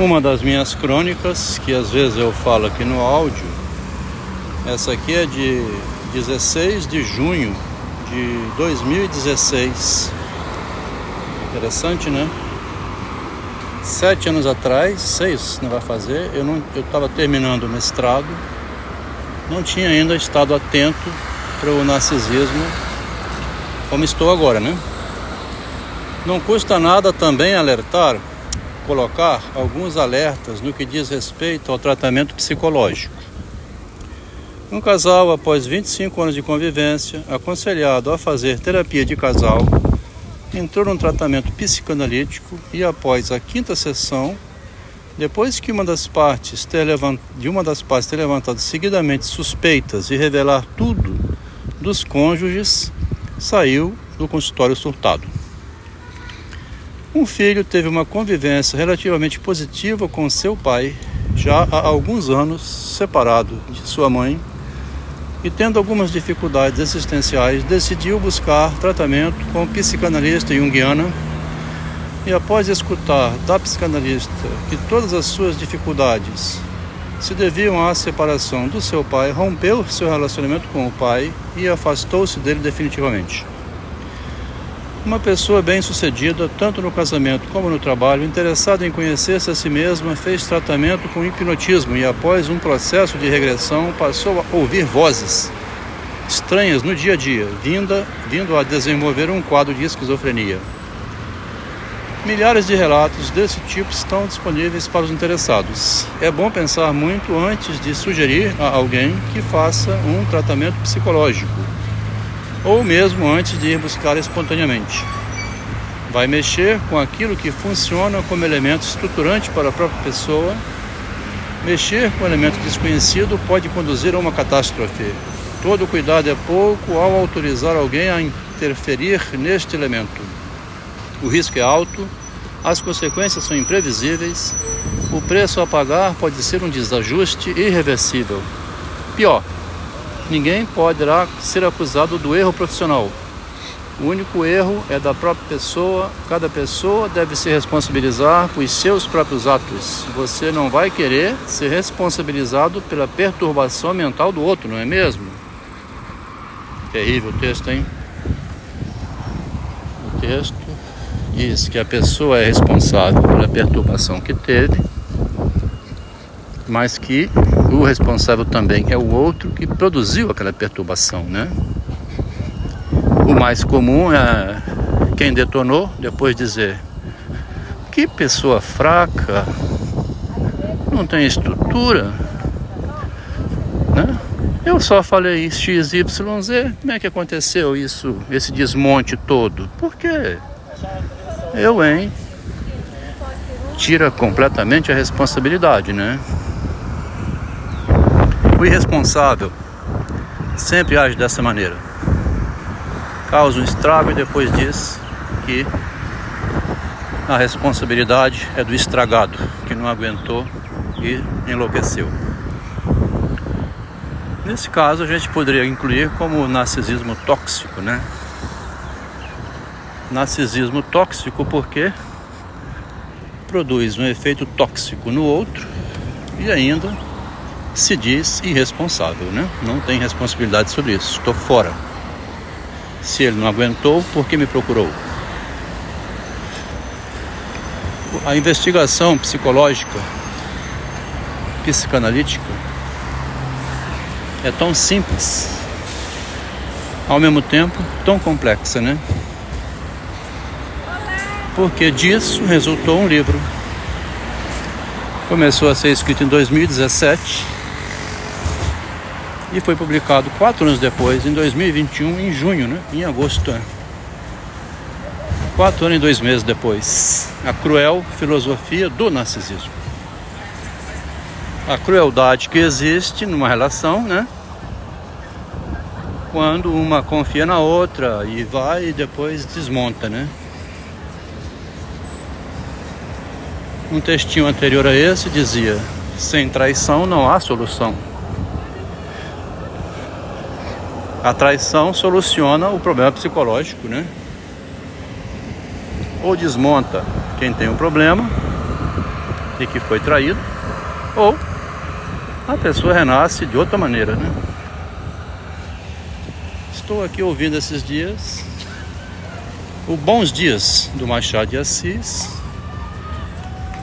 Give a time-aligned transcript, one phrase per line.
[0.00, 3.44] uma das minhas crônicas, que às vezes eu falo aqui no áudio.
[4.66, 5.62] Essa aqui é de
[6.14, 7.54] 16 de junho
[8.08, 10.10] de 2016.
[11.50, 12.28] Interessante, né?
[13.82, 18.26] Sete anos atrás, seis não vai fazer, eu não, eu estava terminando o mestrado,
[19.50, 21.10] não tinha ainda estado atento
[21.60, 22.64] para o narcisismo
[23.90, 24.76] como estou agora, né?
[26.24, 28.16] Não custa nada também alertar,
[28.90, 33.14] colocar alguns alertas no que diz respeito ao tratamento psicológico.
[34.72, 39.60] Um casal, após 25 anos de convivência, aconselhado a fazer terapia de casal,
[40.52, 44.36] entrou num tratamento psicanalítico e, após a quinta sessão,
[45.16, 46.84] depois que uma das partes ter
[47.38, 51.14] de uma das partes ter levantado seguidamente suspeitas e revelar tudo
[51.80, 52.92] dos cônjuges,
[53.38, 55.39] saiu do consultório surtado.
[57.12, 60.94] Um filho teve uma convivência relativamente positiva com seu pai,
[61.34, 64.38] já há alguns anos separado de sua mãe
[65.42, 71.10] e tendo algumas dificuldades existenciais, decidiu buscar tratamento com psicanalista junguiana
[72.24, 74.30] e após escutar da psicanalista
[74.68, 76.60] que todas as suas dificuldades
[77.18, 82.38] se deviam à separação do seu pai, rompeu seu relacionamento com o pai e afastou-se
[82.38, 83.44] dele definitivamente.
[85.04, 90.14] Uma pessoa bem-sucedida, tanto no casamento como no trabalho, interessada em conhecer-se a si mesma,
[90.14, 95.50] fez tratamento com hipnotismo e, após um processo de regressão, passou a ouvir vozes
[96.28, 100.58] estranhas no dia a dia, vinda, vindo a desenvolver um quadro de esquizofrenia.
[102.26, 106.06] Milhares de relatos desse tipo estão disponíveis para os interessados.
[106.20, 111.69] É bom pensar muito antes de sugerir a alguém que faça um tratamento psicológico
[112.64, 115.04] ou mesmo antes de ir buscar espontaneamente.
[116.10, 120.54] Vai mexer com aquilo que funciona como elemento estruturante para a própria pessoa.
[121.64, 125.14] Mexer com elemento desconhecido pode conduzir a uma catástrofe.
[125.62, 130.20] Todo cuidado é pouco ao autorizar alguém a interferir neste elemento.
[131.22, 132.08] O risco é alto,
[132.64, 134.56] as consequências são imprevisíveis,
[135.12, 138.42] o preço a pagar pode ser um desajuste irreversível.
[139.16, 139.42] Pior,
[140.30, 143.10] Ninguém poderá ser acusado do erro profissional.
[144.00, 146.10] O único erro é da própria pessoa.
[146.28, 150.06] Cada pessoa deve se responsabilizar por seus próprios atos.
[150.14, 155.26] Você não vai querer ser responsabilizado pela perturbação mental do outro, não é mesmo?
[156.92, 157.84] Terrível o texto, hein?
[160.06, 160.54] O texto
[161.34, 164.80] diz que a pessoa é responsável pela perturbação que teve
[166.70, 167.28] mas que
[167.70, 171.48] o responsável também é o outro que produziu aquela perturbação, né?
[173.26, 174.60] O mais comum é
[175.16, 176.78] quem detonou depois dizer
[177.92, 179.44] que pessoa fraca,
[180.90, 182.12] não tem estrutura,
[183.94, 184.18] né?
[184.64, 186.72] Eu só falei x, y, z.
[186.80, 189.68] Como é que aconteceu isso, esse desmonte todo?
[189.78, 190.38] Por quê?
[191.54, 192.12] Eu, hein?
[193.76, 196.18] Tira completamente a responsabilidade, né?
[198.60, 199.50] O irresponsável
[200.54, 201.74] sempre age dessa maneira.
[203.30, 205.00] Causa um estrago e depois diz
[205.46, 205.66] que
[207.26, 210.46] a responsabilidade é do estragado, que não aguentou
[210.98, 212.06] e enlouqueceu.
[214.44, 217.98] Nesse caso, a gente poderia incluir como narcisismo tóxico, né?
[220.10, 221.90] Narcisismo tóxico porque
[223.48, 225.66] produz um efeito tóxico no outro
[226.38, 226.92] e ainda
[227.74, 229.48] se diz irresponsável, né?
[229.62, 231.18] Não tem responsabilidade sobre isso.
[231.18, 231.72] Estou fora.
[233.02, 234.90] Se ele não aguentou, por que me procurou?
[238.26, 239.98] A investigação psicológica,
[241.64, 242.44] psicanalítica,
[244.44, 245.48] é tão simples,
[247.08, 248.98] ao mesmo tempo tão complexa, né?
[251.54, 253.40] Porque disso resultou um livro.
[255.28, 257.59] Começou a ser escrito em 2017
[259.52, 262.80] e foi publicado quatro anos depois, em 2021, em junho, né?
[262.92, 263.50] em agosto.
[263.50, 263.60] É.
[265.56, 267.28] Quatro anos e dois meses depois.
[267.44, 269.70] A cruel filosofia do narcisismo.
[271.68, 274.26] A crueldade que existe numa relação, né?
[276.32, 280.28] Quando uma confia na outra e vai e depois desmonta, né?
[283.92, 285.78] Um textinho anterior a esse dizia:
[286.16, 288.09] sem traição não há solução.
[291.22, 294.06] A traição soluciona o problema psicológico, né?
[296.22, 297.04] Ou desmonta
[297.38, 298.28] quem tem um problema,
[299.58, 300.38] e que foi traído,
[301.16, 301.36] ou
[302.48, 304.30] a pessoa renasce de outra maneira, né?
[306.72, 308.44] Estou aqui ouvindo esses dias
[309.90, 312.28] o Bons Dias do Machado de Assis,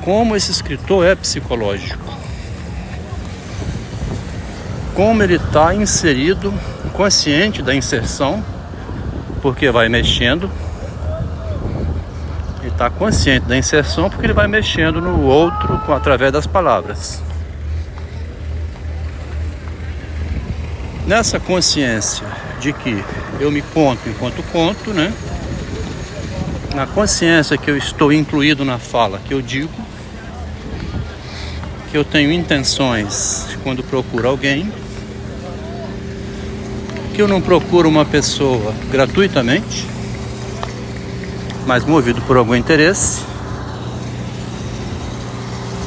[0.06, 2.18] como esse escritor é psicológico,
[4.96, 6.54] como ele está inserido,
[6.98, 8.44] consciente da inserção,
[9.42, 10.50] porque vai mexendo
[12.78, 17.24] está consciente da inserção porque ele vai mexendo no outro com, através das palavras.
[21.08, 22.28] Nessa consciência
[22.60, 23.04] de que
[23.40, 25.12] eu me conto enquanto conto, né?
[26.76, 29.74] Na consciência que eu estou incluído na fala que eu digo,
[31.90, 34.72] que eu tenho intenções quando procuro alguém,
[37.18, 39.88] que eu não procuro uma pessoa gratuitamente,
[41.66, 43.24] mas movido por algum interesse.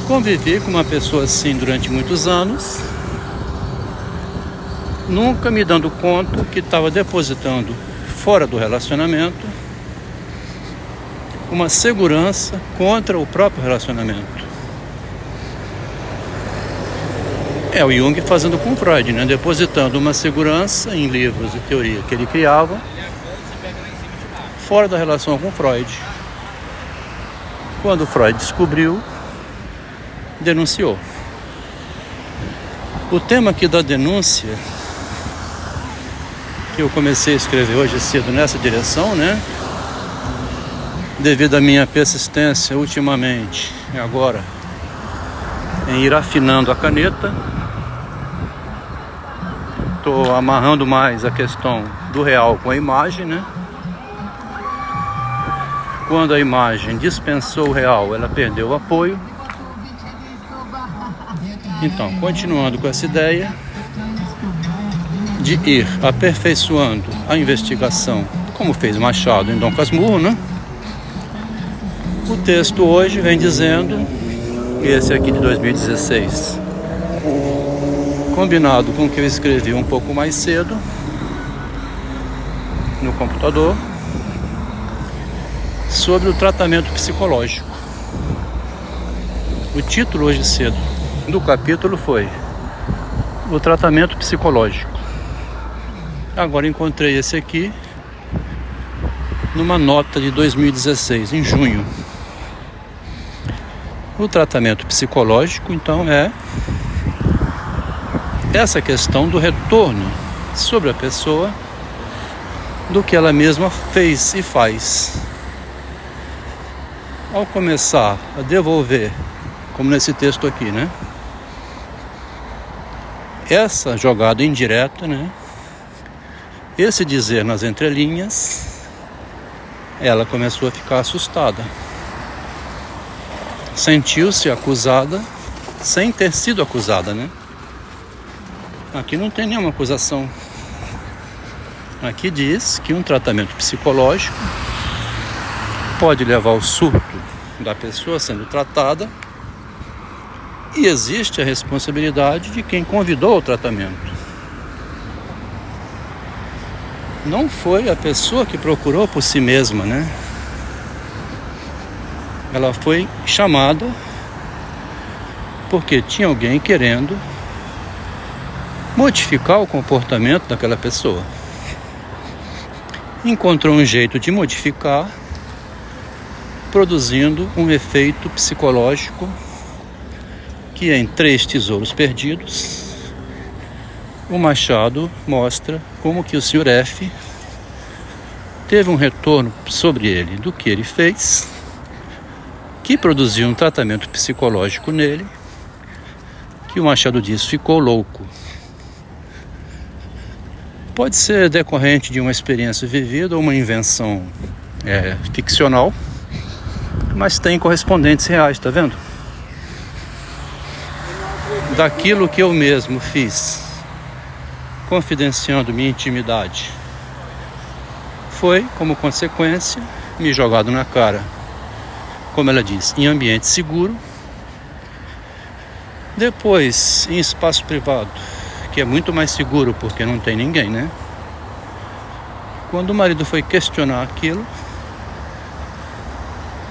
[0.08, 2.80] Convivi com uma pessoa assim durante muitos anos,
[5.08, 7.76] nunca me dando conta que estava depositando
[8.16, 9.46] fora do relacionamento
[11.48, 14.49] uma segurança contra o próprio relacionamento.
[17.72, 19.24] É o Jung fazendo com Freud, né?
[19.24, 22.80] depositando uma segurança em livros e teoria que ele criava
[24.66, 25.88] fora da relação com Freud.
[27.80, 29.00] Quando Freud descobriu,
[30.40, 30.98] denunciou.
[33.12, 34.50] O tema aqui da denúncia,
[36.74, 39.40] que eu comecei a escrever hoje cedo nessa direção, né?
[41.20, 44.42] Devido à minha persistência ultimamente, agora,
[45.88, 47.32] em ir afinando a caneta,
[50.10, 53.44] estou amarrando mais a questão do real com a imagem, né?
[56.08, 59.18] Quando a imagem dispensou o real, ela perdeu o apoio.
[61.80, 63.52] Então, continuando com essa ideia
[65.40, 68.24] de ir aperfeiçoando a investigação,
[68.54, 70.36] como fez Machado em Dom Casmurro, né?
[72.28, 74.04] O texto hoje vem dizendo,
[74.82, 76.59] esse aqui de 2016,
[78.34, 80.76] combinado com o que eu escrevi um pouco mais cedo
[83.02, 83.74] no computador,
[85.88, 87.68] sobre o tratamento psicológico.
[89.74, 90.76] O título hoje cedo
[91.28, 92.28] do capítulo foi
[93.50, 94.90] O tratamento psicológico.
[96.36, 97.72] Agora encontrei esse aqui
[99.54, 101.84] numa nota de 2016, em junho.
[104.18, 106.30] O tratamento psicológico, então, é
[108.52, 110.10] essa questão do retorno
[110.56, 111.52] sobre a pessoa
[112.90, 115.14] do que ela mesma fez e faz
[117.32, 119.12] ao começar a devolver,
[119.74, 120.90] como nesse texto aqui, né?
[123.48, 125.30] Essa jogada indireta, né?
[126.76, 128.88] Esse dizer nas entrelinhas,
[130.00, 131.64] ela começou a ficar assustada.
[133.76, 135.22] Sentiu-se acusada
[135.80, 137.30] sem ter sido acusada, né?
[138.92, 140.28] Aqui não tem nenhuma acusação.
[142.02, 144.36] Aqui diz que um tratamento psicológico
[146.00, 147.00] pode levar ao surto
[147.60, 149.08] da pessoa sendo tratada
[150.76, 154.10] e existe a responsabilidade de quem convidou ao tratamento.
[157.26, 160.10] Não foi a pessoa que procurou por si mesma, né?
[162.52, 163.86] Ela foi chamada
[165.68, 167.16] porque tinha alguém querendo
[168.96, 171.22] modificar o comportamento daquela pessoa.
[173.24, 175.08] Encontrou um jeito de modificar
[176.70, 179.28] produzindo um efeito psicológico
[180.74, 182.90] que em Três Tesouros Perdidos
[184.30, 186.68] o Machado mostra como que o Sr.
[186.68, 187.10] F
[188.68, 191.48] teve um retorno sobre ele do que ele fez,
[192.84, 195.26] que produziu um tratamento psicológico nele,
[196.72, 198.24] que o Machado diz ficou louco.
[200.94, 204.22] Pode ser decorrente de uma experiência vivida ou uma invenção
[204.84, 205.92] é, ficcional
[207.14, 208.96] mas tem correspondentes reais, tá vendo?
[211.76, 213.62] Daquilo que eu mesmo fiz,
[214.88, 216.70] confidenciando minha intimidade,
[218.30, 219.82] foi, como consequência,
[220.18, 221.22] me jogado na cara,
[222.34, 223.94] como ela diz, em ambiente seguro.
[226.16, 228.10] Depois, em espaço privado,
[228.80, 230.90] é muito mais seguro porque não tem ninguém, né?
[232.70, 234.46] Quando o marido foi questionar aquilo,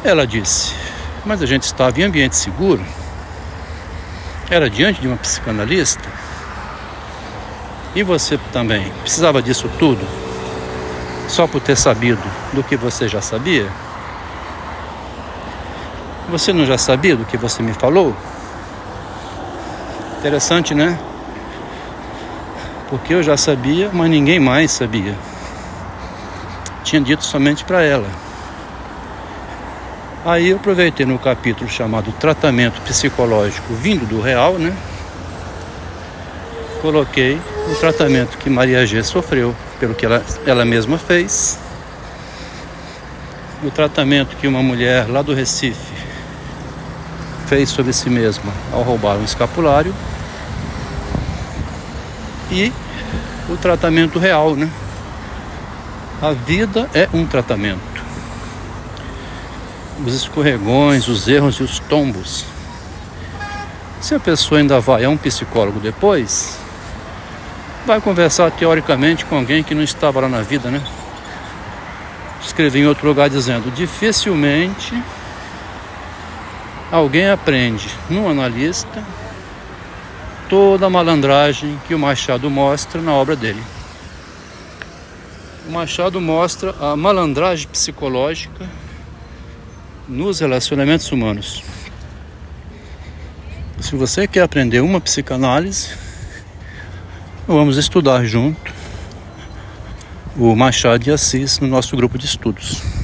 [0.04, 0.74] ela disse:
[1.26, 2.84] Mas a gente estava em ambiente seguro.
[4.50, 6.08] era diante de uma psicanalista?
[7.94, 10.06] E você também precisava disso tudo?
[11.28, 12.24] Só por ter sabido
[12.54, 13.68] do que você já sabia?
[16.30, 18.16] Você não já sabia do que você me falou?
[20.20, 20.98] Interessante, né?
[22.90, 25.16] Porque eu já sabia, mas ninguém mais sabia.
[26.84, 28.08] Tinha dito somente para ela.
[30.26, 34.76] Aí eu aproveitei no capítulo chamado Tratamento Psicológico Vindo do Real, né?
[36.82, 37.40] Coloquei
[37.72, 41.60] o tratamento que Maria G sofreu, pelo que ela, ela mesma fez.
[43.64, 45.94] O tratamento que uma mulher lá do Recife
[47.48, 49.94] fez sobre si mesma ao roubar um escapulário.
[52.52, 52.74] E
[53.50, 54.70] o tratamento real, né?
[56.22, 57.90] A vida é um tratamento
[60.06, 62.46] os escorregões, os erros e os tombos.
[64.00, 66.58] Se a pessoa ainda vai a um psicólogo depois,
[67.86, 70.82] vai conversar teoricamente com alguém que não estava lá na vida, né?
[72.42, 74.94] Escrevi em outro lugar dizendo: dificilmente
[76.92, 79.04] alguém aprende num analista
[80.50, 83.62] toda a malandragem que o Machado mostra na obra dele.
[85.68, 88.68] O Machado mostra a malandragem psicológica
[90.08, 91.64] nos relacionamentos humanos.
[93.80, 95.92] Se você quer aprender uma psicanálise,
[97.48, 98.74] vamos estudar junto
[100.36, 102.99] o Machado de Assis no nosso grupo de estudos.